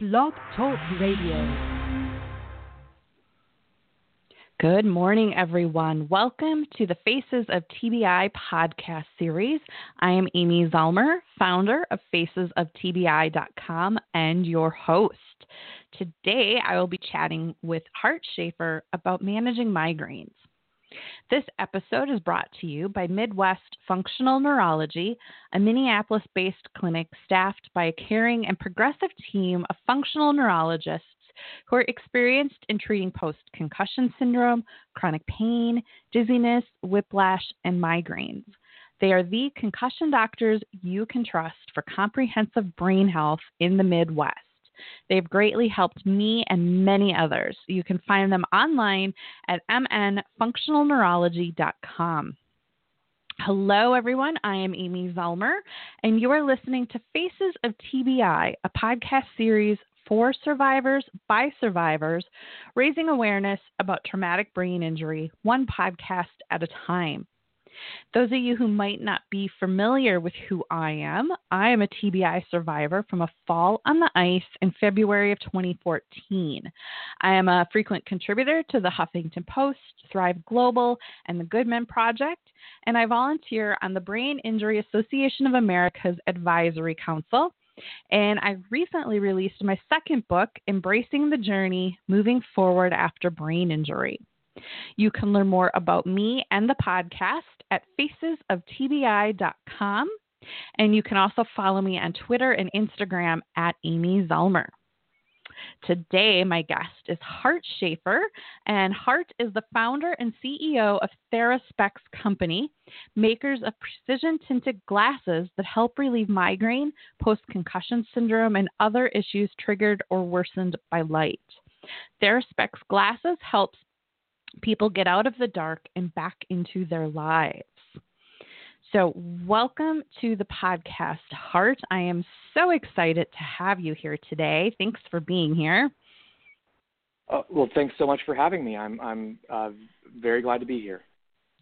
[0.00, 1.34] Blog Talk Radio.
[4.60, 6.06] Good morning, everyone.
[6.08, 9.60] Welcome to the Faces of TBI podcast series.
[9.98, 15.16] I am Amy Zellmer, founder of facesoftbi.com and your host.
[15.94, 20.30] Today, I will be chatting with Hart Shafer about managing migraines.
[21.30, 25.18] This episode is brought to you by Midwest Functional Neurology,
[25.52, 31.06] a Minneapolis based clinic staffed by a caring and progressive team of functional neurologists
[31.66, 35.82] who are experienced in treating post concussion syndrome, chronic pain,
[36.12, 38.44] dizziness, whiplash, and migraines.
[39.00, 44.47] They are the concussion doctors you can trust for comprehensive brain health in the Midwest.
[45.08, 47.56] They've greatly helped me and many others.
[47.66, 49.14] You can find them online
[49.48, 52.36] at mnfunctionalneurology.com.
[53.40, 54.34] Hello, everyone.
[54.42, 55.58] I am Amy Zellmer,
[56.02, 59.78] and you are listening to Faces of TBI, a podcast series
[60.08, 62.24] for survivors by survivors,
[62.74, 67.28] raising awareness about traumatic brain injury, one podcast at a time.
[68.14, 71.88] Those of you who might not be familiar with who I am, I am a
[71.88, 76.70] TBI survivor from a fall on the ice in February of 2014.
[77.20, 79.78] I am a frequent contributor to the Huffington Post,
[80.10, 82.42] Thrive Global, and the Good Men Project,
[82.86, 87.54] and I volunteer on the Brain Injury Association of America's Advisory Council.
[88.10, 94.18] And I recently released my second book, Embracing the Journey Moving Forward After Brain Injury.
[94.96, 100.08] You can learn more about me and the podcast at facesoftbi.com.
[100.78, 104.66] And you can also follow me on Twitter and Instagram at Amy Zellmer.
[105.84, 108.22] Today, my guest is Hart Shafer,
[108.66, 112.70] and Hart is the founder and CEO of TheraSpecs Company,
[113.16, 119.50] makers of precision tinted glasses that help relieve migraine, post concussion syndrome, and other issues
[119.58, 121.40] triggered or worsened by light.
[122.22, 123.78] TheraSpecs glasses helps
[124.62, 127.62] people get out of the dark and back into their lives.
[128.92, 129.12] So,
[129.46, 131.78] welcome to the podcast, Hart.
[131.90, 134.74] I am so excited to have you here today.
[134.78, 135.90] Thanks for being here.
[137.28, 138.76] Uh, well, thanks so much for having me.
[138.76, 139.70] I'm I'm uh,
[140.18, 141.02] very glad to be here.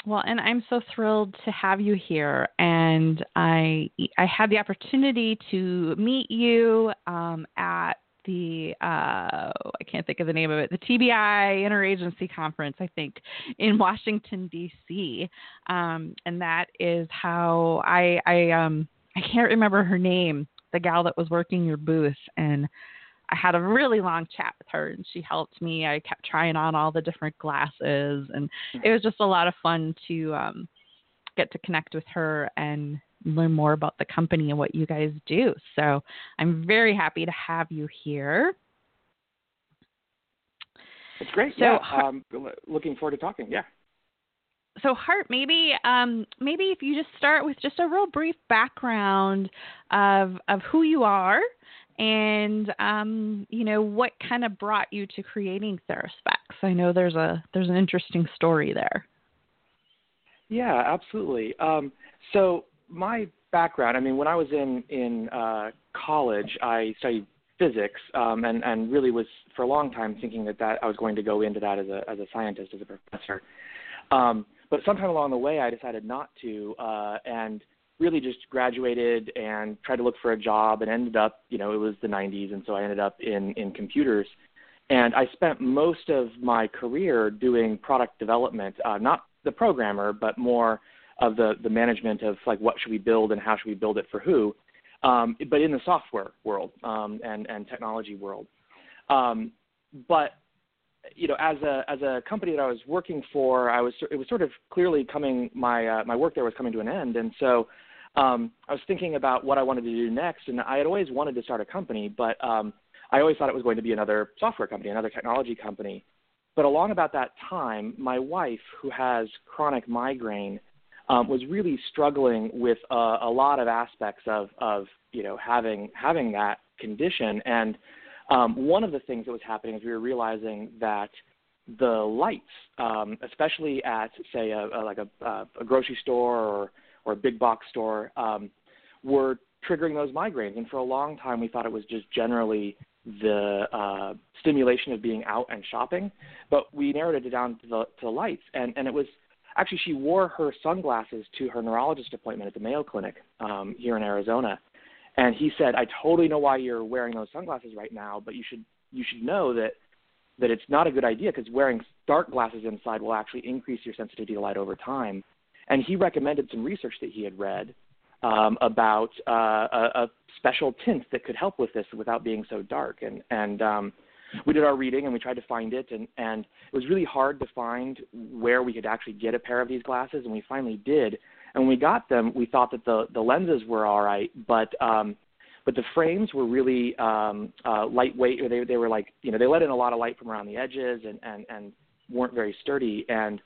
[0.05, 2.49] Well, and I'm so thrilled to have you here.
[2.61, 7.95] And I I had the opportunity to meet you um, at
[8.27, 12.89] the uh, I can't think of the name of it, the TBI Interagency Conference, I
[12.95, 13.21] think,
[13.59, 15.29] in Washington D.C.
[15.69, 21.03] Um, and that is how I I um I can't remember her name, the gal
[21.05, 22.69] that was working your booth, and
[23.31, 25.87] I had a really long chat with her, and she helped me.
[25.87, 28.49] I kept trying on all the different glasses, and
[28.85, 30.69] it was just a lot of fun to um,
[31.37, 35.13] get to connect with her and learn more about the company and what you guys
[35.27, 35.55] do.
[35.75, 36.03] So
[36.39, 38.55] I'm very happy to have you here.
[41.21, 41.55] It's great.
[41.59, 42.25] So, yeah, um,
[42.67, 43.47] looking forward to talking.
[43.51, 43.63] Yeah.
[44.83, 49.49] So Hart, maybe um, maybe if you just start with just a real brief background
[49.91, 51.41] of of who you are
[51.99, 56.63] and um, you know what kind of brought you to creating TheraSpecs.
[56.63, 59.07] I know there's a there's an interesting story there.
[60.49, 61.55] Yeah, absolutely.
[61.59, 61.91] Um,
[62.33, 67.27] so my background, I mean, when I was in in uh, college, I studied
[67.59, 70.97] physics, um, and and really was for a long time thinking that that I was
[70.97, 73.43] going to go into that as a as a scientist, as a professor.
[74.11, 77.63] Um, but sometime along the way, I decided not to, uh, and
[77.99, 81.73] really just graduated and tried to look for a job, and ended up, you know,
[81.73, 84.27] it was the 90s, and so I ended up in in computers.
[84.89, 90.39] And I spent most of my career doing product development, uh, not the programmer, but
[90.39, 90.81] more
[91.21, 93.99] of the the management of like what should we build and how should we build
[93.99, 94.55] it for who,
[95.03, 98.47] um, but in the software world um, and and technology world.
[99.09, 99.53] Um,
[100.09, 100.33] but
[101.15, 104.17] you know, as a as a company that I was working for, I was it
[104.17, 107.17] was sort of clearly coming my uh, my work there was coming to an end,
[107.17, 107.69] and so
[108.17, 111.11] um, I was thinking about what I wanted to do next, and I had always
[111.11, 112.73] wanted to start a company, but um,
[113.11, 116.05] I always thought it was going to be another software company, another technology company.
[116.57, 120.59] But along about that time, my wife, who has chronic migraine,
[121.09, 125.91] um, was really struggling with uh, a lot of aspects of, of you know having
[125.95, 127.41] having that condition.
[127.45, 127.79] And
[128.31, 131.11] um, one of the things that was happening is we were realizing that
[131.79, 132.45] the lights,
[132.79, 136.71] um, especially at say a, a like a, a grocery store or
[137.05, 138.51] or a big box store, um,
[139.05, 139.39] were
[139.69, 140.57] triggering those migraines.
[140.57, 142.77] And for a long time, we thought it was just generally
[143.21, 146.11] the uh, stimulation of being out and shopping,
[146.51, 149.07] but we narrowed it down to the, to the lights, and, and it was
[149.57, 153.97] actually she wore her sunglasses to her neurologist appointment at the Mayo Clinic um, here
[153.97, 154.59] in Arizona,
[155.17, 158.45] And he said, I totally know why you're wearing those sunglasses right now, but you
[158.49, 159.73] should you should know that
[160.39, 163.95] that it's not a good idea because wearing dark glasses inside will actually increase your
[163.95, 165.25] sensitivity to light over time.
[165.69, 167.75] And he recommended some research that he had read
[168.23, 172.63] um, about uh, a, a special tint that could help with this without being so
[172.63, 173.03] dark.
[173.03, 173.93] And and um,
[174.45, 177.05] we did our reading and we tried to find it, and and it was really
[177.05, 180.43] hard to find where we could actually get a pair of these glasses, and we
[180.49, 181.19] finally did.
[181.55, 184.81] And when we got them, we thought that the the lenses were all right, but
[184.83, 185.17] um,
[185.65, 189.39] but the frames were really um, uh, lightweight, or they they were like you know
[189.39, 191.73] they let in a lot of light from around the edges and and and
[192.11, 193.05] weren't very sturdy.
[193.09, 193.41] And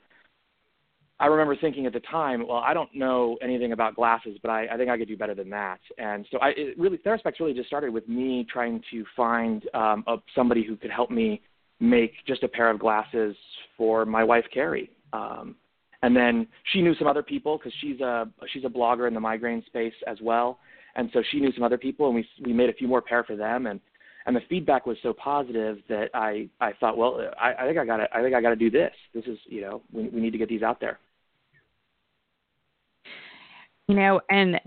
[1.21, 4.67] I remember thinking at the time, well, I don't know anything about glasses, but I,
[4.67, 5.79] I think I could do better than that.
[5.97, 10.03] And so I it really Theraspecs really just started with me trying to find um,
[10.07, 11.41] a, somebody who could help me
[11.79, 13.35] make just a pair of glasses
[13.77, 14.89] for my wife Kerrie.
[15.13, 15.55] Um,
[16.03, 19.19] and then she knew some other people because she's a she's a blogger in the
[19.19, 20.59] migraine space as well
[20.95, 23.23] and so she knew some other people, and we we made a few more pair
[23.23, 23.79] for them, and
[24.25, 27.85] and the feedback was so positive that I I thought, well, I, I think I
[27.85, 28.93] got to I think I got to do this.
[29.13, 30.99] This is you know we we need to get these out there.
[33.91, 34.57] You know, and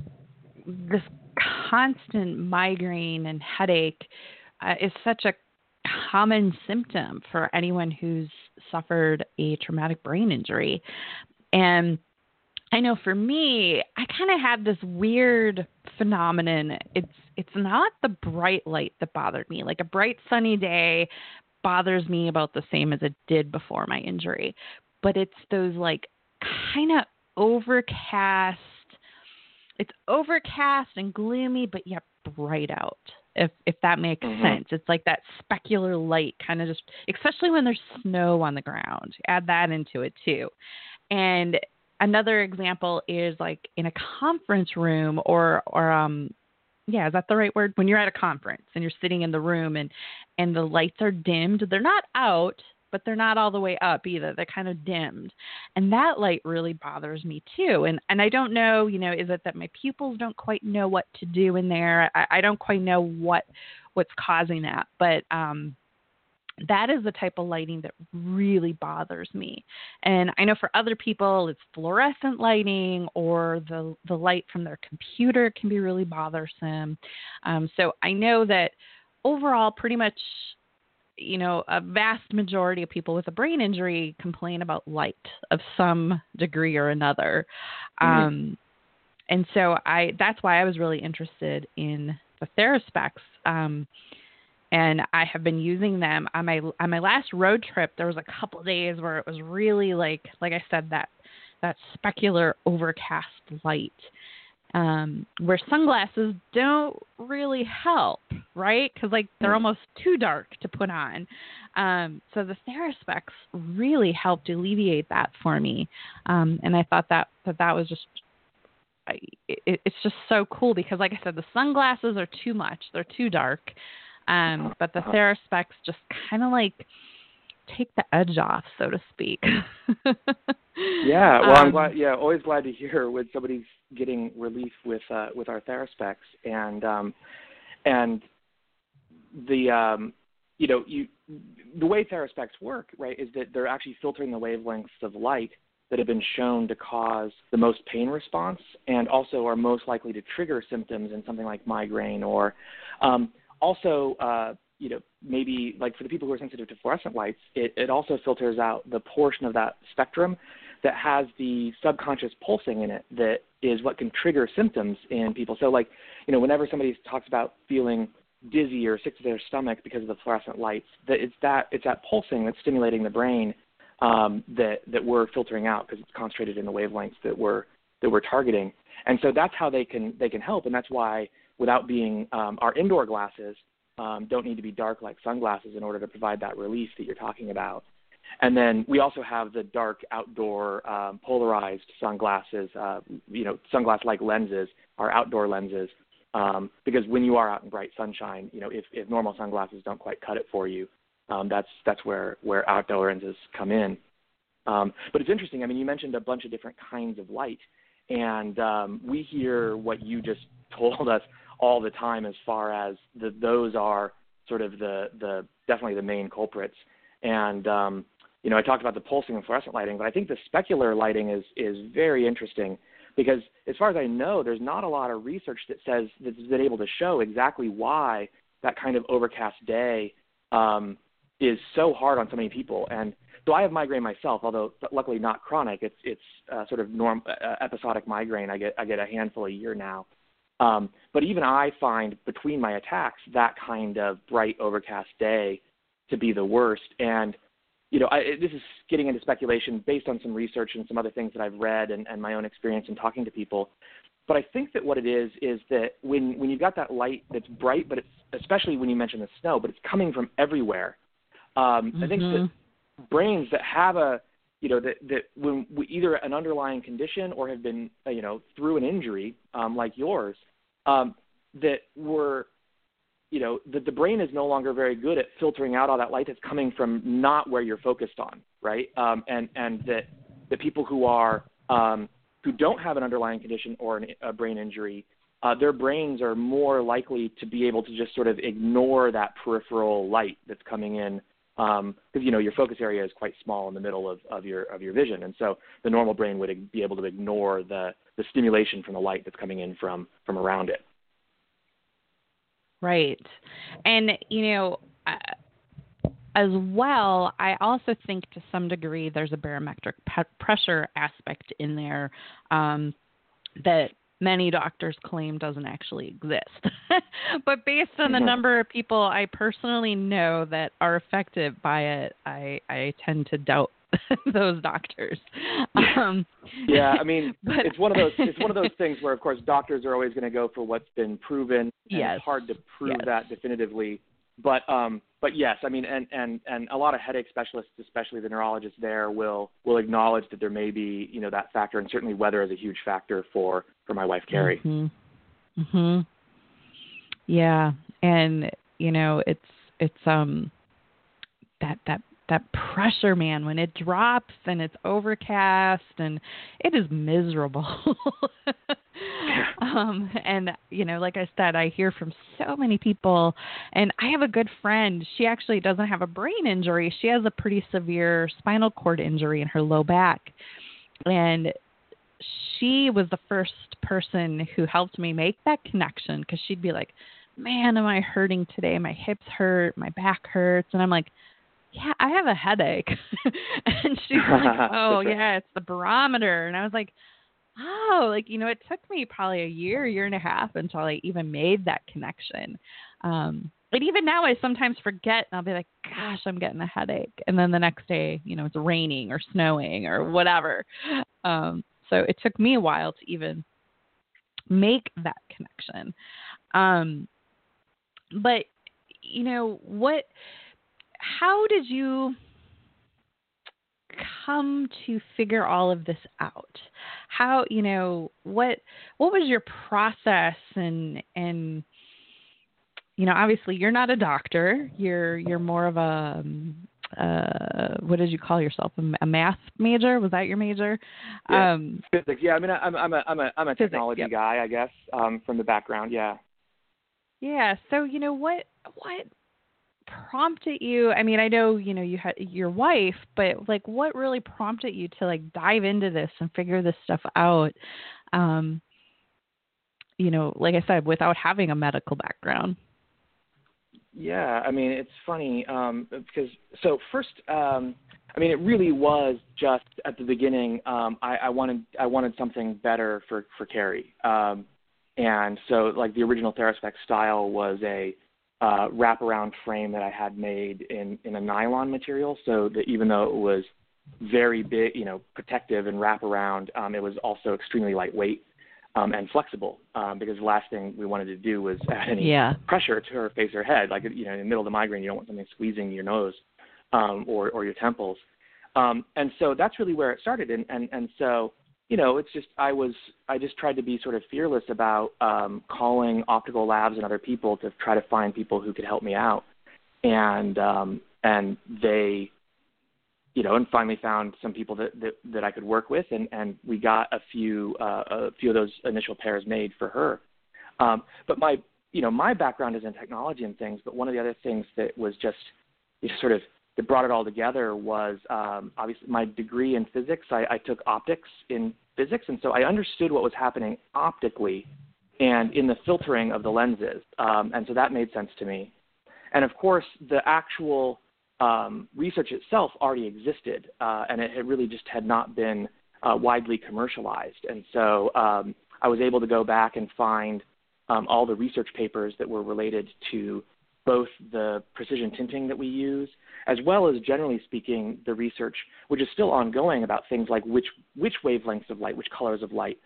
[0.66, 1.00] this
[1.70, 4.06] constant migraine and headache
[4.60, 5.32] uh, is such a
[6.10, 8.28] common symptom for anyone who's
[8.70, 10.82] suffered a traumatic brain injury.
[11.54, 11.96] And
[12.70, 15.66] I know for me, I kind of have this weird
[15.96, 16.76] phenomenon.
[16.94, 19.64] It's it's not the bright light that bothered me.
[19.64, 21.08] Like a bright sunny day
[21.62, 24.54] bothers me about the same as it did before my injury.
[25.02, 26.08] But it's those like
[26.74, 27.06] kind of
[27.38, 28.58] overcast
[29.78, 32.02] it's overcast and gloomy but yet
[32.36, 32.98] bright out
[33.36, 34.42] if if that makes mm-hmm.
[34.42, 38.62] sense it's like that specular light kind of just especially when there's snow on the
[38.62, 40.48] ground add that into it too
[41.10, 41.58] and
[42.00, 46.30] another example is like in a conference room or or um
[46.86, 47.72] yeah, is that the right word?
[47.76, 49.90] When you're at a conference and you're sitting in the room and
[50.38, 52.60] and the lights are dimmed, they're not out,
[52.94, 54.34] but they're not all the way up either.
[54.36, 55.32] They're kind of dimmed.
[55.74, 57.86] And that light really bothers me too.
[57.86, 60.86] And and I don't know, you know, is it that my pupils don't quite know
[60.86, 62.08] what to do in there?
[62.14, 63.46] I, I don't quite know what
[63.94, 64.86] what's causing that.
[65.00, 65.74] But um
[66.68, 69.64] that is the type of lighting that really bothers me.
[70.04, 74.78] And I know for other people it's fluorescent lighting or the the light from their
[74.88, 76.96] computer can be really bothersome.
[77.42, 78.70] Um, so I know that
[79.24, 80.14] overall, pretty much,
[81.16, 85.16] you know, a vast majority of people with a brain injury complain about light
[85.50, 87.46] of some degree or another.
[88.02, 88.26] Mm-hmm.
[88.26, 88.58] Um,
[89.28, 93.22] and so I that's why I was really interested in the Theraspecs.
[93.46, 93.86] Um,
[94.72, 97.92] and I have been using them on my on my last road trip.
[97.96, 101.08] There was a couple days where it was really like like I said that
[101.62, 103.26] that specular overcast
[103.62, 103.92] light,
[104.74, 108.20] um, where sunglasses don't really help,
[108.54, 108.90] right?
[108.92, 109.54] Because like they're mm.
[109.54, 111.26] almost too dark to put on.
[111.76, 115.88] Um, so the Theraspecs really helped alleviate that for me,
[116.26, 118.06] um, and I thought that that that was just
[119.06, 119.18] I,
[119.48, 123.06] it, it's just so cool because, like I said, the sunglasses are too much; they're
[123.16, 123.60] too dark.
[124.26, 125.12] Um, but the uh-huh.
[125.12, 125.98] Theraspecs just
[126.30, 126.86] kind of like
[127.76, 129.42] take the edge off, so to speak.
[131.04, 131.96] yeah, well, I'm glad.
[131.96, 133.64] Yeah, always glad to hear when somebody's
[133.96, 137.14] getting relief with uh, with our Theraspecs, and um,
[137.84, 138.22] and
[139.48, 140.12] the um,
[140.58, 141.08] you know you
[141.78, 145.50] the way Theraspecs work, right, is that they're actually filtering the wavelengths of light
[145.90, 150.12] that have been shown to cause the most pain response, and also are most likely
[150.12, 152.54] to trigger symptoms in something like migraine or
[153.00, 153.30] um,
[153.60, 157.38] also, uh, you know, maybe like for the people who are sensitive to fluorescent lights,
[157.54, 160.36] it, it also filters out the portion of that spectrum
[160.82, 165.56] that has the subconscious pulsing in it that is what can trigger symptoms in people.
[165.58, 165.88] So, like,
[166.26, 168.08] you know, whenever somebody talks about feeling
[168.52, 171.84] dizzy or sick to their stomach because of the fluorescent lights, that it's that it's
[171.84, 173.54] that pulsing that's stimulating the brain
[174.00, 177.64] um, that that we're filtering out because it's concentrated in the wavelengths that we're
[178.02, 178.72] that we're targeting.
[179.06, 181.28] And so that's how they can they can help, and that's why
[181.58, 183.56] without being um, our indoor glasses
[183.98, 187.04] um, don't need to be dark like sunglasses in order to provide that relief that
[187.04, 187.84] you're talking about.
[188.40, 194.20] And then we also have the dark outdoor um, polarized sunglasses, uh, you know, sunglass-like
[194.20, 195.88] lenses, our outdoor lenses,
[196.34, 199.82] um, because when you are out in bright sunshine, you know, if, if normal sunglasses
[199.84, 200.88] don't quite cut it for you,
[201.30, 203.96] um, that's that's where where outdoor lenses come in.
[204.66, 205.62] Um, but it's interesting.
[205.62, 207.60] I mean, you mentioned a bunch of different kinds of light,
[208.10, 210.40] and um, we hear what you just
[210.78, 211.22] told us
[211.58, 214.12] all the time as far as the, those are
[214.48, 216.74] sort of the, the definitely the main culprits.
[217.22, 218.04] And um,
[218.42, 220.96] you know, I talked about the pulsing and fluorescent lighting, but I think the specular
[220.96, 222.76] lighting is is very interesting
[223.16, 226.36] because as far as I know, there's not a lot of research that says that's
[226.36, 228.28] been able to show exactly why
[228.62, 230.12] that kind of overcast day
[230.52, 230.98] um,
[231.40, 232.86] is so hard on so many people.
[232.90, 233.14] And
[233.46, 235.80] so I have migraine myself, although luckily not chronic.
[235.82, 236.20] It's it's
[236.52, 238.50] uh, sort of norm uh, episodic migraine.
[238.50, 240.06] I get I get a handful a year now.
[240.60, 245.60] Um, but even I find between my attacks that kind of bright overcast day
[246.10, 246.82] to be the worst.
[246.98, 247.36] And
[247.90, 251.10] you know, I, this is getting into speculation based on some research and some other
[251.10, 253.70] things that I've read and, and my own experience in talking to people.
[254.26, 257.24] But I think that what it is is that when when you've got that light
[257.32, 260.96] that's bright, but it's especially when you mention the snow, but it's coming from everywhere.
[261.56, 262.04] Um, mm-hmm.
[262.04, 263.04] I think that mm-hmm.
[263.10, 264.20] brains that have a
[264.64, 268.22] you know that that when we, either an underlying condition or have been uh, you
[268.22, 270.36] know through an injury um, like yours
[270.86, 271.14] um,
[271.60, 272.46] that were
[273.30, 276.12] you know, that the brain is no longer very good at filtering out all that
[276.12, 278.90] light that's coming from not where you're focused on, right?
[278.96, 280.04] Um, and and that
[280.50, 282.08] the people who are um,
[282.44, 285.04] who don't have an underlying condition or an, a brain injury,
[285.42, 289.34] uh, their brains are more likely to be able to just sort of ignore that
[289.42, 291.20] peripheral light that's coming in
[291.56, 294.44] because um, you know your focus area is quite small in the middle of, of
[294.44, 297.90] your of your vision, and so the normal brain would be able to ignore the
[298.16, 300.84] the stimulation from the light that's coming in from from around it.
[302.84, 303.26] Right.
[303.86, 309.96] And, you know, uh, as well, I also think to some degree there's a barometric
[310.04, 312.10] pe- pressure aspect in there
[312.50, 312.92] um,
[313.64, 316.74] that many doctors claim doesn't actually exist.
[317.44, 318.26] but based on the mm-hmm.
[318.26, 323.38] number of people I personally know that are affected by it, I, I tend to
[323.38, 323.70] doubt
[324.32, 325.18] those doctors.
[325.96, 326.26] Um,
[326.66, 329.20] yeah, I mean, but, it's one of those it's one of those things where, of
[329.20, 331.60] course, doctors are always going to go for what's been proven.
[331.60, 332.16] And yes.
[332.16, 333.06] It's hard to prove yes.
[333.06, 334.00] that definitively.
[334.42, 338.20] But um, but yes, I mean, and and and a lot of headache specialists, especially
[338.20, 341.88] the neurologists there, will will acknowledge that there may be you know that factor, and
[341.90, 344.60] certainly weather is a huge factor for for my wife Kerrie.
[344.64, 345.62] Mm-hmm.
[345.62, 346.00] hmm
[347.26, 347.72] Yeah,
[348.02, 349.40] and you know, it's
[349.80, 350.50] it's um
[351.60, 356.20] that that that pressure man when it drops and it's overcast and
[356.60, 357.66] it is miserable.
[359.60, 363.34] Um and you know like i said i hear from so many people
[363.72, 365.06] and i have a good friend.
[365.16, 366.94] She actually doesn't have a brain injury.
[367.00, 370.32] She has a pretty severe spinal cord injury in her low back.
[371.06, 371.52] And
[372.58, 373.52] she was the first
[373.82, 376.90] person who helped me make that connection because she'd be like
[377.36, 381.06] man am i hurting today my hips hurt my back hurts and i'm like
[381.74, 382.88] yeah, I have a headache.
[383.66, 386.46] and she's like, oh, yeah, it's the barometer.
[386.46, 386.92] And I was like,
[387.58, 390.80] oh, like, you know, it took me probably a year, year and a half until
[390.80, 392.58] I even made that connection.
[393.02, 396.66] Um, but even now, I sometimes forget and I'll be like, gosh, I'm getting a
[396.66, 397.12] headache.
[397.26, 400.64] And then the next day, you know, it's raining or snowing or whatever.
[401.24, 403.44] Um, so it took me a while to even
[404.48, 405.94] make that connection.
[406.52, 407.08] Um,
[408.22, 408.44] but,
[409.02, 410.04] you know, what
[410.98, 412.14] how did you
[414.24, 416.58] come to figure all of this out?
[417.08, 418.58] How, you know, what
[418.98, 421.62] what was your process and and
[422.96, 424.70] you know, obviously you're not a doctor.
[424.76, 428.72] You're you're more of a um, uh, what did you call yourself?
[428.78, 430.00] A, a, math major?
[430.00, 430.78] Was that your major?
[431.28, 432.20] Yeah, um, physics.
[432.22, 434.10] Yeah, I mean, I'm I'm a I'm a I'm a physics, technology yep.
[434.10, 435.92] guy, I guess, um, from the background.
[435.92, 436.16] Yeah.
[437.20, 437.56] Yeah.
[437.70, 439.06] So you know what what
[440.10, 443.94] prompted you i mean i know you know you had your wife but like what
[443.94, 447.52] really prompted you to like dive into this and figure this stuff out
[448.14, 448.62] um
[449.98, 452.56] you know like i said without having a medical background
[453.96, 456.28] yeah i mean it's funny um because
[456.62, 457.74] so first um
[458.16, 462.12] i mean it really was just at the beginning um i i wanted i wanted
[462.18, 463.94] something better for for Kerrie.
[464.04, 464.44] Um
[464.96, 467.94] and so like the original Theraspec style was a
[468.40, 472.88] uh, wraparound frame that I had made in, in a nylon material, so that even
[472.88, 473.44] though it was
[474.02, 478.24] very big, you know, protective and wraparound, um, it was also extremely lightweight
[478.76, 479.58] um, and flexible.
[479.74, 482.34] Um, because the last thing we wanted to do was add any yeah.
[482.46, 483.70] pressure to her face or head.
[483.70, 485.84] Like you know, in the middle of the migraine, you don't want something squeezing your
[485.84, 486.14] nose
[486.72, 487.96] um, or or your temples.
[488.56, 490.30] Um, and so that's really where it started.
[490.30, 491.32] And and and so
[491.68, 492.72] you know, it's just I was
[493.08, 496.98] I just tried to be sort of fearless about um, calling optical labs and other
[496.98, 499.24] people to try to find people who could help me out,
[499.82, 502.10] and um, and they,
[503.14, 506.08] you know, and finally found some people that that, that I could work with, and
[506.12, 510.00] and we got a few uh, a few of those initial pairs made for her.
[510.60, 511.36] Um, but my
[511.72, 514.46] you know my background is in technology and things, but one of the other things
[514.56, 515.16] that was just
[515.80, 516.20] you know, sort of
[516.56, 520.06] that brought it all together was um, obviously my degree in physics.
[520.10, 524.46] I, I took optics in physics, and so I understood what was happening optically
[525.00, 528.52] and in the filtering of the lenses, um, and so that made sense to me.
[529.12, 530.80] And of course, the actual
[531.20, 535.48] um, research itself already existed, uh, and it, it, really just had not been
[535.82, 537.24] uh, widely commercialized.
[537.28, 540.22] And so um, I was able to go back and find
[540.68, 543.22] um, all the research papers that were related to
[543.66, 545.88] both the precision tinting that we use,
[546.26, 548.36] as well as generally speaking, the research,
[548.68, 552.32] which is still ongoing about things like which, which wavelengths of light, which colors of
[552.32, 552.58] light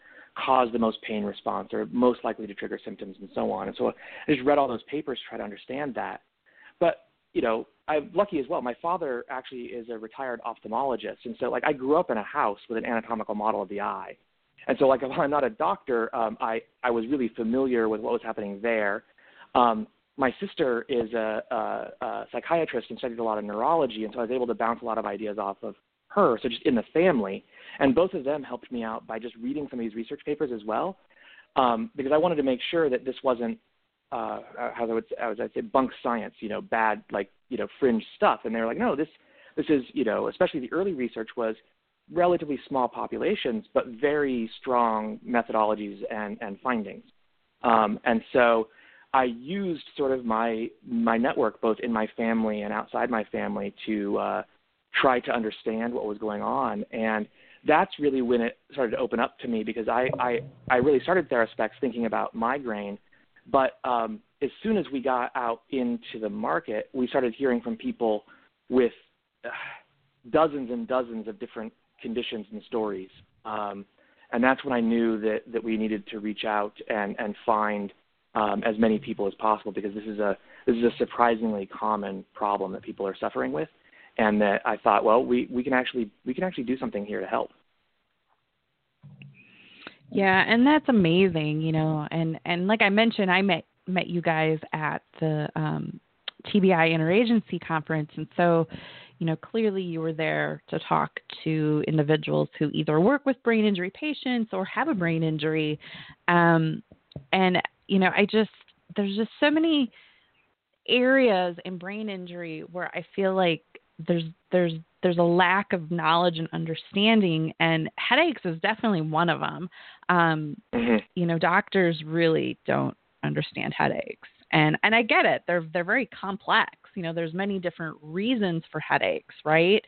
[0.44, 3.68] cause the most pain response or most likely to trigger symptoms and so on.
[3.68, 3.92] And so I
[4.28, 6.22] just read all those papers to try to understand that.
[6.80, 8.60] But, you know, I'm lucky as well.
[8.60, 11.18] My father actually is a retired ophthalmologist.
[11.24, 13.80] And so, like, I grew up in a house with an anatomical model of the
[13.80, 14.16] eye.
[14.66, 18.00] And so, like, while I'm not a doctor, um, I, I was really familiar with
[18.00, 19.04] what was happening there.
[19.54, 24.12] Um, my sister is a, a, a psychiatrist and studied a lot of neurology, and
[24.12, 25.76] so I was able to bounce a lot of ideas off of
[26.08, 26.38] her.
[26.42, 27.44] So just in the family,
[27.78, 30.50] and both of them helped me out by just reading some of these research papers
[30.52, 30.98] as well,
[31.56, 33.58] um, because I wanted to make sure that this wasn't
[34.12, 34.40] uh,
[34.74, 38.04] how I would as I say bunk science, you know, bad like you know fringe
[38.16, 38.40] stuff.
[38.44, 39.08] And they were like, no, this
[39.56, 41.56] this is you know, especially the early research was
[42.12, 47.04] relatively small populations, but very strong methodologies and and findings.
[47.62, 48.68] Um, and so
[49.12, 53.74] I used sort of my my network both in my family and outside my family
[53.86, 54.42] to uh,
[55.00, 57.26] try to understand what was going on, and
[57.66, 60.38] that's really when it started to open up to me because I I,
[60.70, 62.98] I really started TheraSpecs thinking about migraine,
[63.50, 67.76] but um, as soon as we got out into the market, we started hearing from
[67.76, 68.24] people
[68.68, 68.92] with
[69.44, 69.48] uh,
[70.30, 73.10] dozens and dozens of different conditions and stories.
[73.44, 73.84] Um,
[74.32, 77.92] and that's when I knew that, that we needed to reach out and, and find
[78.34, 80.36] um, as many people as possible because this is a
[80.66, 83.68] this is a surprisingly common problem that people are suffering with,
[84.18, 87.20] and that I thought, well, we, we can actually we can actually do something here
[87.20, 87.50] to help.
[90.10, 94.20] Yeah, and that's amazing, you know, and and like I mentioned, I met met you
[94.22, 96.00] guys at the um,
[96.46, 98.66] TBI Interagency Conference, and so
[99.18, 101.10] you know, clearly you were there to talk
[101.42, 105.78] to individuals who either work with brain injury patients or have a brain injury.
[106.28, 106.82] Um,
[107.32, 108.50] and you know, I just
[108.96, 109.90] there's just so many
[110.88, 113.62] areas in brain injury where I feel like
[114.06, 119.40] there's there's there's a lack of knowledge and understanding and headaches is definitely one of
[119.40, 119.68] them
[120.08, 120.96] um, mm-hmm.
[121.14, 126.06] you know doctors really don't understand headaches and and i get it they're they're very
[126.06, 129.84] complex you know there's many different reasons for headaches right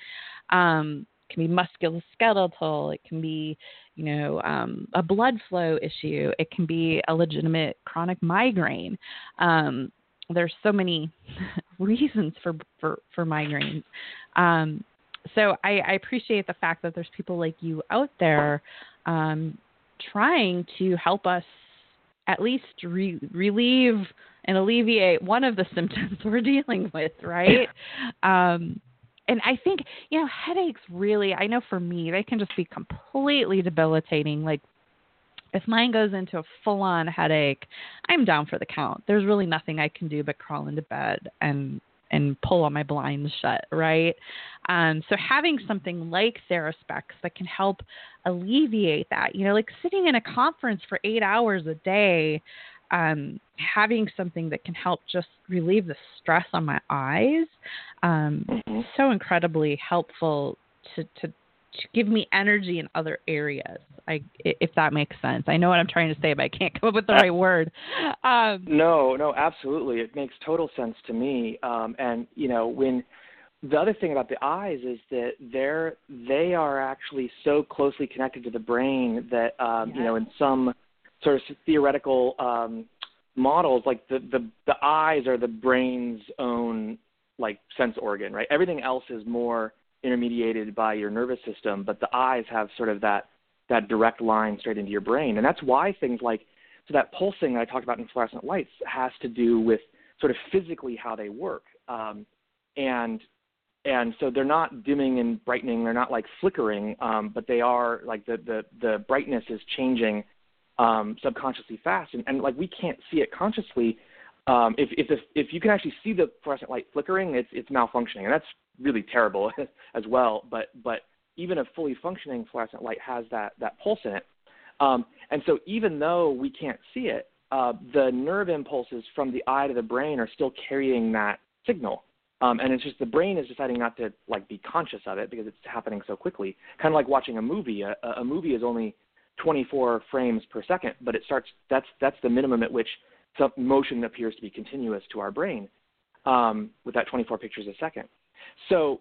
[0.51, 3.57] um, it can be musculoskeletal it can be
[4.01, 6.31] you know, um, a blood flow issue.
[6.39, 8.97] It can be a legitimate chronic migraine.
[9.39, 9.93] Um,
[10.31, 11.11] there's so many
[11.79, 13.85] reasons for for, for migraines.
[14.37, 14.83] Um,
[15.35, 18.63] so I, I, appreciate the fact that there's people like you out there
[19.05, 19.59] um,
[20.13, 21.45] trying to help us
[22.27, 24.07] at least re- relieve
[24.45, 27.69] and alleviate one of the symptoms we're dealing with, right?
[28.23, 28.81] Um,
[29.29, 32.65] and I think, you know, headaches really, I know for me, they can just be
[32.65, 34.45] completely debilitating.
[34.45, 34.61] Like,
[35.53, 37.65] if mine goes into a full on headache,
[38.09, 39.03] I'm down for the count.
[39.07, 41.81] There's really nothing I can do but crawl into bed and
[42.11, 44.15] and pull on my blinds shut, right?
[44.69, 47.81] Um, so having something like TheraSpecs that can help
[48.25, 52.43] alleviate that, you know, like sitting in a conference for eight hours a day,
[52.91, 57.47] um, having something that can help just relieve the stress on my eyes
[58.03, 58.81] um, mm-hmm.
[58.97, 60.57] so incredibly helpful
[60.95, 61.33] to to
[61.95, 63.79] give me energy in other areas.
[64.09, 65.45] I, if that makes sense.
[65.47, 67.35] I know what I'm trying to say, but I can't come up with the right
[67.35, 67.71] word.
[68.25, 70.01] Um, no, no, absolutely.
[70.01, 71.59] It makes total sense to me.
[71.63, 73.05] Um, and you know, when
[73.63, 78.43] the other thing about the eyes is that they're they are actually so closely connected
[78.45, 79.99] to the brain that um, yes.
[79.99, 80.75] you know, in some
[81.23, 82.87] sort of theoretical um,
[83.37, 86.99] models, like the, the the eyes are the brain's own
[87.39, 88.47] like sense organ, right?
[88.51, 93.01] Everything else is more intermediated by your nervous system, but the eyes have sort of
[93.01, 93.29] that
[93.69, 96.41] that direct line straight into your brain, and that's why things like
[96.89, 99.81] so that pulsing that I talked about in fluorescent lights has to do with
[100.21, 102.27] sort of physically how they work, um,
[102.77, 103.21] and
[103.85, 108.01] and so they're not dimming and brightening, they're not like flickering, um, but they are
[108.05, 110.25] like the the the brightness is changing
[110.79, 113.99] um, subconsciously fast, and, and like we can't see it consciously.
[114.51, 117.69] Um, if if the, if you can actually see the fluorescent light flickering, it's it's
[117.69, 118.45] malfunctioning, and that's
[118.83, 119.53] really terrible
[119.95, 120.43] as well.
[120.51, 121.03] But but
[121.37, 124.27] even a fully functioning fluorescent light has that that pulse in it,
[124.81, 129.41] um, and so even though we can't see it, uh, the nerve impulses from the
[129.47, 132.03] eye to the brain are still carrying that signal.
[132.41, 135.31] Um, and it's just the brain is deciding not to like be conscious of it
[135.31, 136.57] because it's happening so quickly.
[136.83, 137.83] Kind of like watching a movie.
[137.83, 138.97] A, a movie is only
[139.37, 141.49] 24 frames per second, but it starts.
[141.69, 142.89] That's that's the minimum at which
[143.41, 145.69] some motion appears to be continuous to our brain,
[146.27, 148.05] um, with that 24 pictures a second.
[148.69, 149.01] So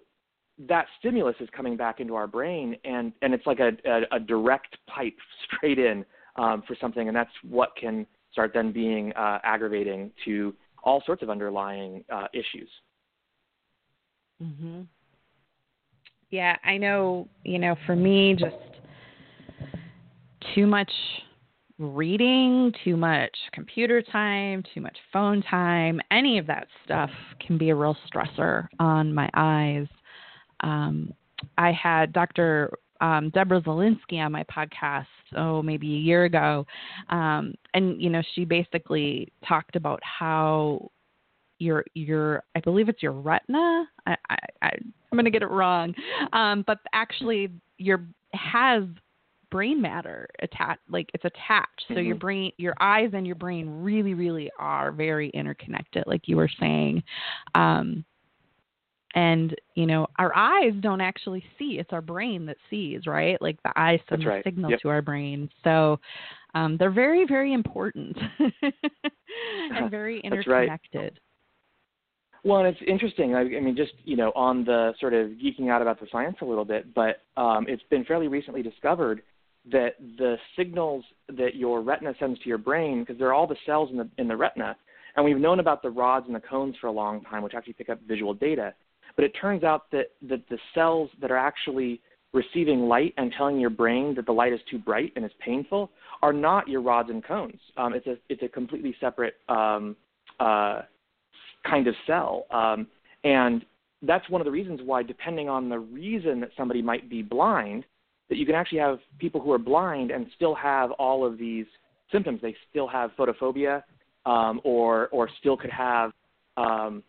[0.68, 4.20] that stimulus is coming back into our brain, and and it's like a a, a
[4.20, 6.06] direct pipe straight in
[6.38, 11.22] um, for something, and that's what can start then being uh, aggravating to all sorts
[11.22, 12.70] of underlying uh, issues.
[14.42, 14.88] Mhm.
[16.30, 17.28] Yeah, I know.
[17.44, 18.56] You know, for me, just
[20.56, 20.92] too much
[21.80, 27.10] reading, too much computer time, too much phone time, any of that stuff
[27.46, 29.88] can be a real stressor on my eyes.
[30.60, 31.14] Um,
[31.58, 32.72] I had Dr.
[33.02, 35.06] Um, Deborah Zelinsky on my podcast,
[35.38, 36.68] oh, maybe a year ago.
[37.10, 40.92] Um, and, you know, she basically talked about how
[41.60, 43.86] your your I believe it's your retina.
[44.06, 44.70] I, I, I
[45.12, 45.94] am gonna get it wrong,
[46.34, 48.84] um, but actually your has
[49.52, 52.08] brain matter attached like it's attached so mm-hmm.
[52.08, 56.50] your brain your eyes and your brain really really are very interconnected like you were
[56.60, 57.02] saying
[57.56, 58.04] um
[59.16, 63.62] and you know our eyes don't actually see it's our brain that sees right like
[63.64, 64.80] the eyes send a signal yep.
[64.80, 66.00] to our brain so
[66.54, 68.16] um they're very very important
[69.72, 71.20] and very interconnected
[72.44, 73.36] well, and it's interesting.
[73.36, 76.38] I, I mean, just you know, on the sort of geeking out about the science
[76.42, 79.22] a little bit, but um, it's been fairly recently discovered
[79.72, 83.90] that the signals that your retina sends to your brain, because they're all the cells
[83.92, 84.76] in the in the retina,
[85.16, 87.74] and we've known about the rods and the cones for a long time, which actually
[87.74, 88.74] pick up visual data.
[89.16, 92.02] But it turns out that that the cells that are actually
[92.32, 95.90] receiving light and telling your brain that the light is too bright and is painful
[96.22, 97.60] are not your rods and cones.
[97.78, 99.96] Um, it's a it's a completely separate um,
[100.40, 100.82] uh,
[101.66, 102.46] kind of cell.
[102.52, 102.88] Um,
[103.24, 103.66] and
[104.04, 107.84] that's one of the reasons why, depending on the reason that somebody might be blind,
[108.30, 111.66] that you can actually have people who are blind and still have all of these
[112.12, 112.40] symptoms.
[112.42, 113.84] They still have photophobia,
[114.26, 116.12] um, or or still could have
[116.58, 117.04] um,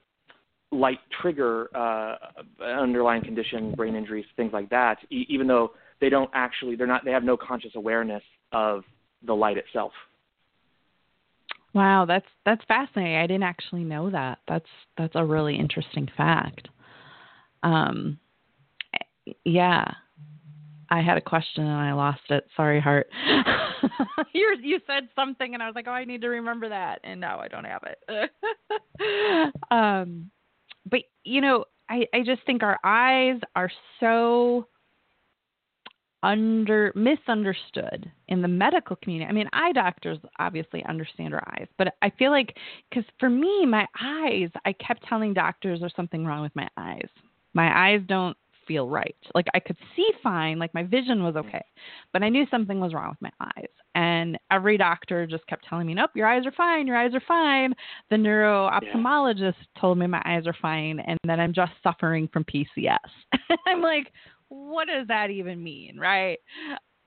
[0.73, 2.17] light trigger uh,
[2.65, 4.99] underlying condition, brain injuries, things like that.
[5.11, 8.85] E- even though they don't actually, they're not, they have no conscious awareness of
[9.27, 9.93] the light itself.
[11.73, 13.17] Wow, that's that's fascinating.
[13.17, 14.39] I didn't actually know that.
[14.49, 14.67] That's
[14.99, 16.69] that's a really interesting fact.
[17.63, 18.19] Um,
[19.45, 19.85] yeah,
[20.91, 22.47] I had a question and I lost it.
[22.57, 23.09] Sorry, Hart.
[24.33, 27.21] you you said something and I was like, oh, I need to remember that, and
[27.21, 29.53] now I don't have it.
[29.71, 30.31] um,
[30.91, 34.67] but you know, I I just think our eyes are so
[36.23, 39.29] under misunderstood in the medical community.
[39.29, 42.57] I mean, eye doctors obviously understand our eyes, but I feel like
[42.93, 47.09] cuz for me my eyes, I kept telling doctors there's something wrong with my eyes.
[47.55, 48.37] My eyes don't
[48.71, 49.17] feel right.
[49.35, 51.65] Like I could see fine, like my vision was okay,
[52.13, 53.69] but I knew something was wrong with my eyes.
[53.97, 56.87] And every doctor just kept telling me, "Nope, your eyes are fine.
[56.87, 57.75] Your eyes are fine."
[58.11, 59.81] The neuro ophthalmologist yeah.
[59.81, 62.99] told me my eyes are fine and that I'm just suffering from PCS.
[63.67, 64.13] I'm like,
[64.51, 66.39] what does that even mean, right?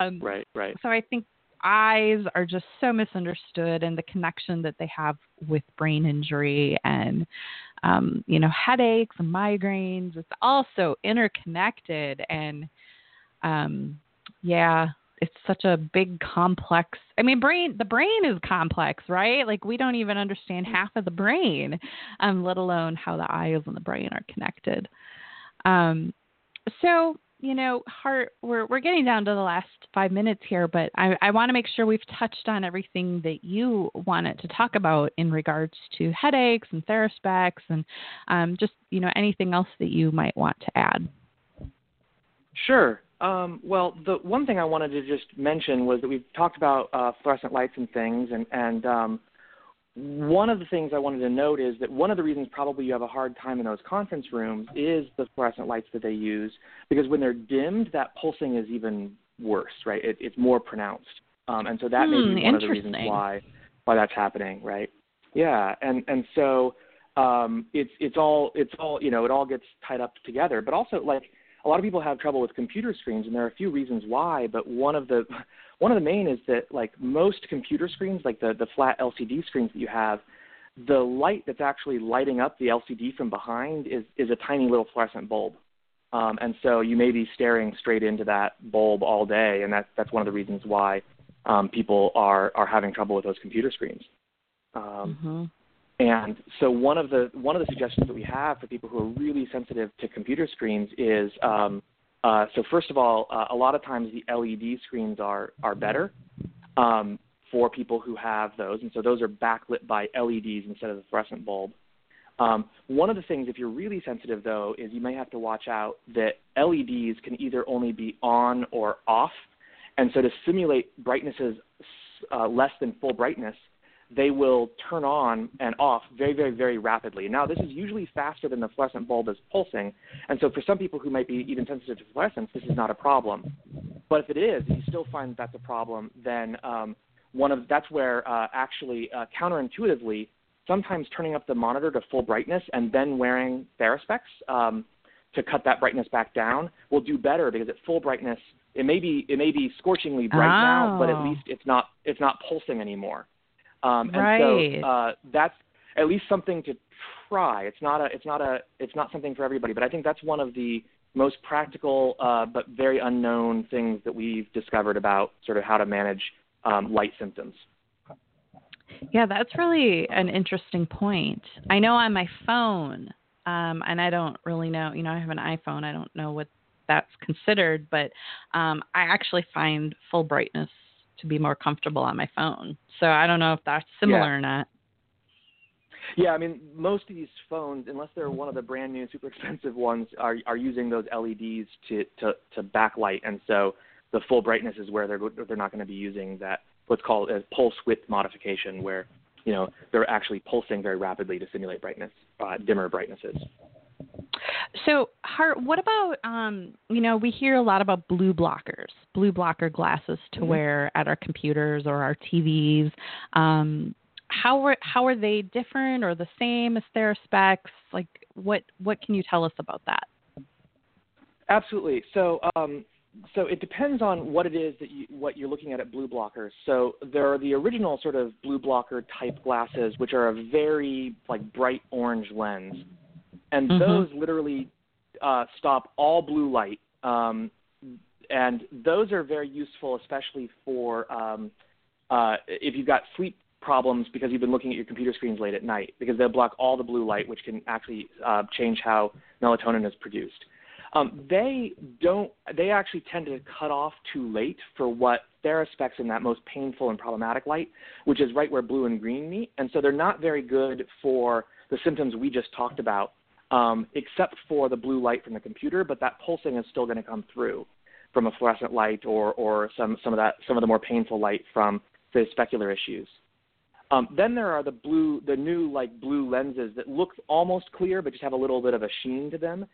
[0.02, 0.76] Um, right, right.
[0.82, 1.24] So I think
[1.64, 7.26] eyes are just so misunderstood and the connection that they have with brain injury and
[7.84, 12.68] um, you know headaches and migraines it's also interconnected and
[13.44, 14.00] um,
[14.42, 14.88] yeah
[15.22, 19.46] it's such a big complex i mean brain the brain is complex right?
[19.48, 21.80] Like we don't even understand half of the brain
[22.20, 24.88] um, let alone how the eyes and the brain are connected.
[25.66, 26.14] Um,
[26.82, 30.90] so you know, Hart, we're we're getting down to the last five minutes here, but
[30.96, 34.76] I, I want to make sure we've touched on everything that you wanted to talk
[34.76, 37.84] about in regards to headaches and Theraspecs and
[38.30, 41.06] um, just you know anything else that you might want to add.
[42.66, 43.02] Sure.
[43.20, 46.88] Um, well, the one thing I wanted to just mention was that we've talked about
[46.94, 49.20] uh, fluorescent lights and things, and and um,
[49.96, 52.86] one of the things I wanted to note is that one of the reasons probably
[52.86, 56.12] you have a hard time in those conference rooms is the fluorescent lights that they
[56.12, 56.52] use,
[56.90, 60.04] because when they're dimmed, that pulsing is even worse, right?
[60.04, 61.06] It, it's more pronounced,
[61.48, 63.42] um, and so that may be hmm, one of the reasons why
[63.86, 64.90] why that's happening, right?
[65.36, 66.76] Yeah, and and so
[67.16, 70.74] um, it's it's all it's all you know it all gets tied up together, but
[70.74, 71.24] also like
[71.66, 74.04] a lot of people have trouble with computer screens, and there are a few reasons
[74.06, 74.48] why.
[74.48, 75.26] But one of the
[75.80, 79.46] one of the main is that like most computer screens, like the the flat LCD
[79.46, 80.20] screens that you have,
[80.88, 84.88] the light that's actually lighting up the LCD from behind is is a tiny little
[84.94, 85.54] fluorescent bulb.
[86.12, 89.88] Um, and so you may be staring straight into that bulb all day, and that's
[89.98, 91.02] that's one of the reasons why
[91.46, 94.04] um, people are are having trouble with those computer screens.
[94.76, 95.44] Um, mm-hmm.
[96.00, 99.00] And so one of the one of the suggestions that we have for people who
[99.00, 101.82] are really sensitive to computer screens is um,
[102.24, 105.76] Uh, so first of all, uh, a lot of times the LED screens are are
[105.76, 106.14] better
[106.78, 107.20] um,
[107.52, 111.04] for people who have those, and so those are backlit by LEDs instead of the
[111.10, 111.72] fluorescent bulb.
[112.40, 115.40] Um, one of the things, if you're really sensitive though, is you may have to
[115.40, 119.32] watch out that LEDs can either only be on or off,
[119.98, 121.58] and so to simulate brightnesses
[122.32, 123.56] uh, less than full brightness,
[124.16, 127.28] they will turn on and off very, very, very rapidly.
[127.28, 129.94] Now, this is usually faster than the fluorescent bulb is pulsing,
[130.30, 132.90] and so for some people who might be even sensitive to fluorescence, this is not
[132.90, 133.54] a problem.
[134.10, 136.96] But if it is, if you still find that that's a problem, then um,
[137.32, 140.28] one of that's where uh, actually uh, counterintuitively,
[140.68, 144.86] sometimes turning up the monitor to full brightness and then wearing Theraspecs um,
[145.36, 148.40] to cut that brightness back down will do better because at full brightness
[148.76, 150.62] it may be it may be scorchingly bright oh.
[150.62, 151.30] now, but at Oh.
[151.30, 153.28] least it's not it's not pulsing anymore.
[153.84, 154.82] Um, and Right.
[154.82, 155.54] so uh, that's
[155.98, 156.74] at least something to
[157.30, 157.64] try.
[157.64, 160.24] It's not a it's not a it's not something for everybody, but I think that's
[160.24, 160.84] one of the
[161.16, 165.86] most practical uh, but very unknown things that we've discovered about sort of how to
[165.86, 166.22] manage
[166.64, 167.54] um, light symptoms.
[169.12, 171.42] Yeah, that's really an interesting point.
[171.70, 173.10] I know on my phone,
[173.46, 175.84] um, and I don't really know, you know, I have an iPhone.
[175.84, 176.48] I don't know what
[176.88, 178.12] that's considered, but
[178.54, 180.70] um, I actually find full brightness
[181.24, 182.78] to be more comfortable on my phone.
[183.00, 184.38] So I don't know if that's similar Yeah.
[184.38, 184.68] or not.
[186.18, 189.28] Yeah, I mean, most of these phones, unless they're one of the brand new, super
[189.28, 193.76] expensive ones, are are using those LEDs to to to backlight, and so
[194.12, 197.32] the full brightness is where they're they're not going to be using that what's called
[197.32, 199.08] a pulse width modification, where
[199.46, 203.38] you know they're actually pulsing very rapidly to simulate brightness, uh, dimmer brightnesses.
[204.86, 209.32] So, Hart, what about um, you know, we hear a lot about blue blockers, blue
[209.32, 210.48] blocker glasses to Mhm.
[210.48, 212.92] wear at our computers or our TVs.
[213.34, 213.94] Um,
[214.30, 217.70] how are how are they different or the same as Theraspecs?
[217.92, 220.08] Like, what what can you tell us about that?
[221.50, 222.04] Absolutely.
[222.14, 222.84] So, um,
[223.36, 226.08] so it depends on what it is that you, what you're looking at at blue
[226.08, 226.50] blockers.
[226.66, 231.14] So there are the original sort of blue blocker type glasses, which are a very
[231.30, 232.76] like bright orange lens,
[233.54, 233.80] and Mhm.
[233.80, 234.68] those literally
[235.22, 236.80] uh, stop all blue light.
[237.04, 237.52] Um,
[238.30, 241.52] and those are very useful, especially for um,
[242.10, 245.54] uh, if you've got sleep problems because you've been looking at your computer screens late
[245.54, 249.12] at night, because they'll block all the blue light, which can actually uh, change how
[249.42, 250.46] melatonin is produced.
[250.94, 252.32] Um, they don't.
[252.56, 256.90] They actually tend to cut off too late for what Theraspecs in that most painful
[256.92, 257.70] and problematic light,
[258.06, 261.46] which is right where blue and green meet, and so they're not very good for
[261.72, 263.14] the symptoms we just talked about,
[263.54, 265.84] um, except for the blue light from the computer.
[265.84, 267.66] But that pulsing is still going to come through
[268.12, 271.20] from a fluorescent light or or some some of that some of the more painful
[271.20, 271.82] light from
[272.14, 273.08] the specular issues.
[273.92, 278.02] Um, then there are the blue, the new like blue lenses that look almost clear
[278.02, 279.68] but just have a little bit of a sheen to them,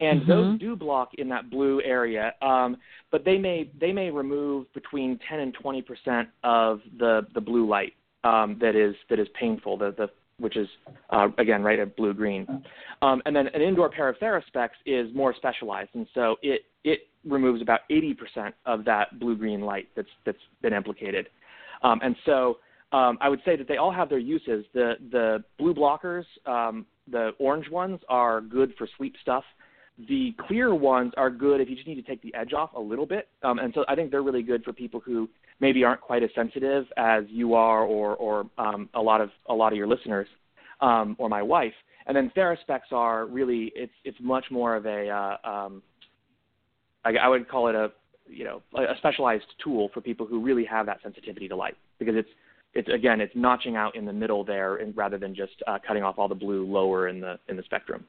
[0.00, 0.26] and Mhm.
[0.26, 2.34] those do block in that blue area.
[2.40, 2.76] Um,
[3.10, 7.66] but they may they may remove between 10 and 20 percent of the the blue
[7.66, 9.76] light um, that is that is painful.
[9.76, 10.68] The the which is
[11.10, 12.46] uh, again right at blue green,
[13.02, 17.00] um, and then an indoor pair of Theraspecs is more specialized, and so it it
[17.24, 21.28] removes about 80 percent of that blue green light that's that's been implicated,
[21.82, 22.58] um, and so
[22.92, 24.64] um, I would say that they all have their uses.
[24.72, 29.44] The the blue blockers, um, the orange ones, are good for sleep stuff.
[30.08, 32.80] The clear ones are good if you just need to take the edge off a
[32.80, 35.28] little bit, um, and so I think they're really good for people who
[35.60, 39.54] maybe aren't quite as sensitive as you are, or or um, a lot of a
[39.54, 40.26] lot of your listeners,
[40.80, 41.72] um, or my wife.
[42.06, 45.82] And then Theraspecs are really it's it's much more of a uh, um,
[47.04, 47.92] I, I would call it a
[48.26, 52.16] you know a specialized tool for people who really have that sensitivity to light because
[52.16, 52.28] it's
[52.74, 56.02] it's again it's notching out in the middle there and rather than just uh, cutting
[56.02, 58.04] off all the blue lower in the in the spectrum.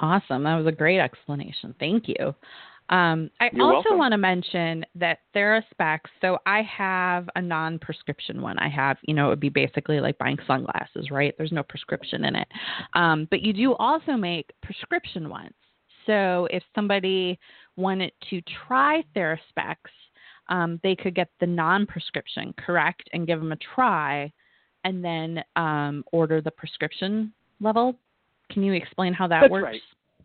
[0.00, 0.44] Awesome.
[0.44, 1.74] That was a great explanation.
[1.78, 2.34] Thank you.
[2.90, 3.98] Um, I You're also welcome.
[3.98, 8.58] want to mention that Theraspecs, so I have a non prescription one.
[8.58, 11.34] I have, you know, it would be basically like buying sunglasses, right?
[11.36, 12.48] There's no prescription in it.
[12.94, 15.52] Um, but you do also make prescription ones.
[16.06, 17.38] So if somebody
[17.76, 19.76] wanted to try Theraspecs,
[20.48, 24.32] um, they could get the non prescription, correct, and give them a try
[24.84, 27.96] and then um, order the prescription level.
[28.50, 29.64] Can you explain how that That's works?
[29.64, 29.80] right.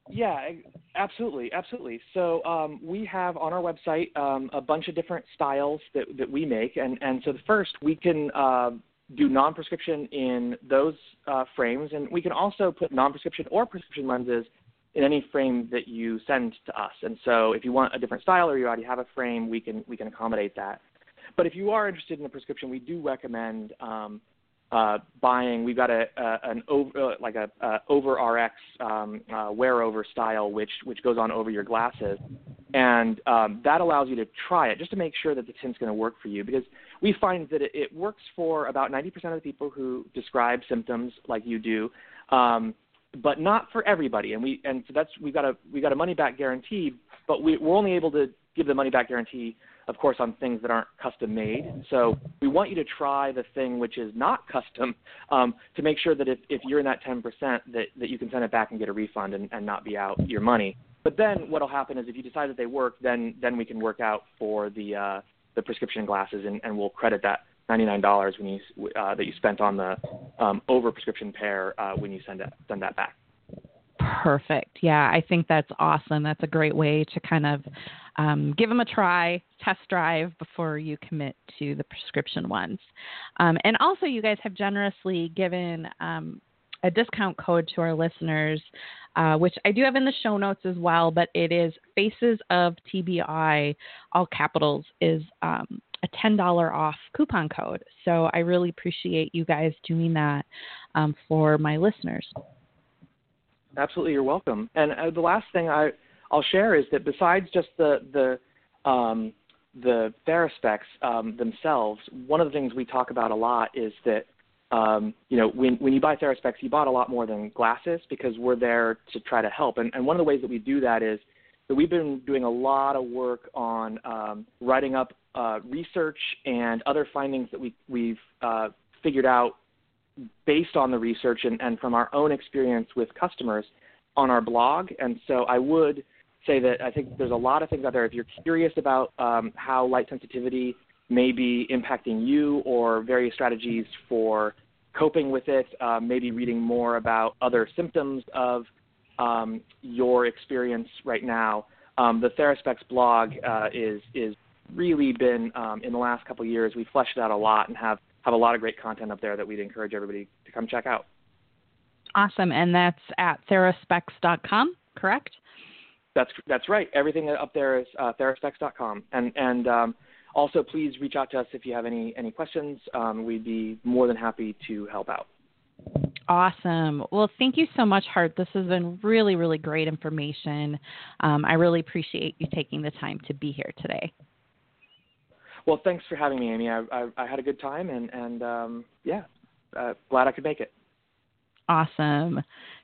[0.10, 0.50] Yeah,
[0.96, 2.02] absolutely, absolutely.
[2.14, 6.30] So um, we have on our website um, a bunch of different styles that, that
[6.30, 8.72] we make, and, and so the first we can uh,
[9.16, 10.96] do non-prescription in those
[11.28, 14.46] uh, frames, and we can also put non-prescription or prescription lenses
[14.96, 16.92] in any frame that you send to us.
[17.02, 19.60] And so if you want a different style or you already have a frame, we
[19.60, 20.82] can we can accommodate that.
[21.36, 24.22] But if you are interested in a prescription, we do recommend um,
[24.74, 25.64] uh, buying.
[25.64, 29.82] We've got a, a an over uh, like a, a over RX um, uh, wear
[29.82, 32.18] over style, which which goes on over your glasses,
[32.74, 35.78] and um, that allows you to try it just to make sure that the tint's
[35.78, 36.44] going to work for you.
[36.44, 36.64] Because
[37.02, 41.14] we find that it, it works for about 90% of the people who describe symptoms
[41.28, 41.92] like you do.
[42.30, 42.74] Um,
[43.22, 45.96] but not for everybody, and we and so that's we got a we got a
[45.96, 46.96] money back guarantee,
[47.28, 49.56] but we, we're only able to give the money back guarantee
[49.88, 51.84] of course, on things that aren't custom made.
[51.90, 54.96] So we want you to try the thing which is not custom
[55.30, 58.30] um, to make sure that if, if you're in that 10%, that, that you can
[58.32, 60.78] send it back and get a refund and, and not be out your money.
[61.04, 63.66] But then what will happen is if you decide that they work, then then we
[63.66, 65.22] can work out for the uh,
[65.56, 69.62] the prescription glasses and, and we'll credit that $99 when you uh, that you spent
[69.62, 69.96] on the
[70.40, 73.16] um, over prescription pair uh, when you send it send that back.
[74.24, 74.78] Perfect.
[74.82, 76.24] Yeah, I think that's awesome.
[76.24, 77.62] That's a great way to kind of
[78.18, 82.80] um, give them a try, test drive before you commit to the prescription ones.
[83.42, 86.40] Um, and also, you guys have generously given um,
[86.84, 88.64] a discount code to our listeners,
[89.18, 92.40] uh, which I do have in the show notes as well, but it is Faces
[92.50, 93.76] of TBI,
[94.14, 97.84] all capitals, is um, a $10 off coupon code.
[98.06, 100.46] So I really appreciate you guys doing that
[100.96, 102.26] um, for my listeners.
[103.78, 104.70] Absolutely, you're welcome.
[104.76, 105.92] And uh, the last thing I
[106.32, 109.34] I'll share is that besides just the the um,
[109.82, 114.26] the Theraspecs um, themselves, one of the things we talk about a lot is that
[114.72, 118.02] um, you know when when you buy Theraspecs, you bought a lot more than glasses
[118.10, 119.78] because we're there to try to help.
[119.78, 121.20] And, and one of the ways that we do that is
[121.68, 126.84] that we've been doing a lot of work on um, writing up uh, research and
[126.86, 128.70] other findings that we we've uh,
[129.02, 129.54] figured out
[130.46, 133.66] based on the research and, and from our own experience with customers
[134.16, 134.90] on our blog.
[135.00, 136.04] And so I would
[136.46, 138.06] say that I think there's a lot of things out there.
[138.06, 140.76] If you're curious about um, how light sensitivity
[141.10, 144.56] may be impacting you or various strategies for
[144.98, 148.66] coping with it, uh, maybe reading more about other symptoms of
[149.20, 151.66] um, your experience right now.
[151.98, 154.36] Um, the Theraspecs blog uh, is is
[154.74, 156.74] really been um, in the last couple years.
[156.76, 159.38] We've fleshed out a lot and have have a lot of great content up there
[159.38, 161.06] that we'd encourage everybody to come check out.
[162.16, 165.32] Awesome, and that's at theraspecs.com, correct?
[166.16, 166.90] That's that's right.
[166.94, 169.96] Everything up there is uh, theraspecs.com, and and um,
[170.36, 172.80] also please reach out to us if you have any any questions.
[172.94, 175.28] Um, we'd be more than happy to help out.
[176.30, 177.04] Awesome.
[177.12, 178.36] Well, thank you so much, Hart.
[178.38, 180.80] This has been really, really great information.
[181.20, 184.14] Um, I really appreciate you taking the time to be here today.
[185.66, 186.70] Well, thanks for having me, Amy.
[186.70, 189.24] I, I, I had a good time, and and um, yeah,
[189.78, 190.74] uh, glad I could make it.
[191.70, 192.42] Awesome.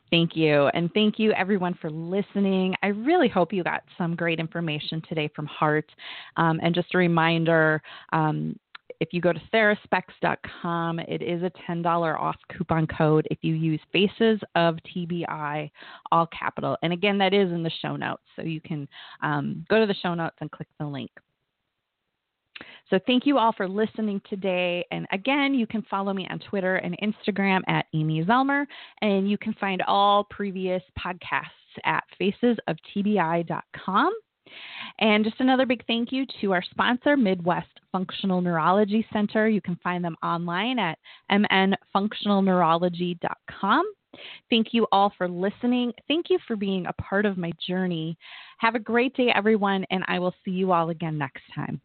[0.09, 0.67] Thank you.
[0.73, 2.75] And thank you, everyone, for listening.
[2.81, 5.91] I really hope you got some great information today from Hart.
[6.37, 8.57] Um, and just a reminder um,
[8.99, 13.79] if you go to theraspecs.com, it is a $10 off coupon code if you use
[13.93, 15.69] Faces of TBI,
[16.11, 16.77] all capital.
[16.81, 18.23] And again, that is in the show notes.
[18.35, 18.87] So you can
[19.21, 21.11] um, go to the show notes and click the link.
[22.89, 24.85] So thank you all for listening today.
[24.91, 28.65] And again, you can follow me on Twitter and Instagram at Amy Zellmer,
[29.01, 31.45] and you can find all previous podcasts
[31.85, 34.13] at facesoftbi.com.
[34.99, 39.47] And just another big thank you to our sponsor, Midwest Functional Neurology Center.
[39.47, 40.97] You can find them online at
[41.31, 43.93] mnfunctionalneurology.com.
[44.49, 45.93] Thank you all for listening.
[46.07, 48.17] Thank you for being a part of my journey.
[48.57, 51.79] Have a great day, everyone, and I will see you all again next time.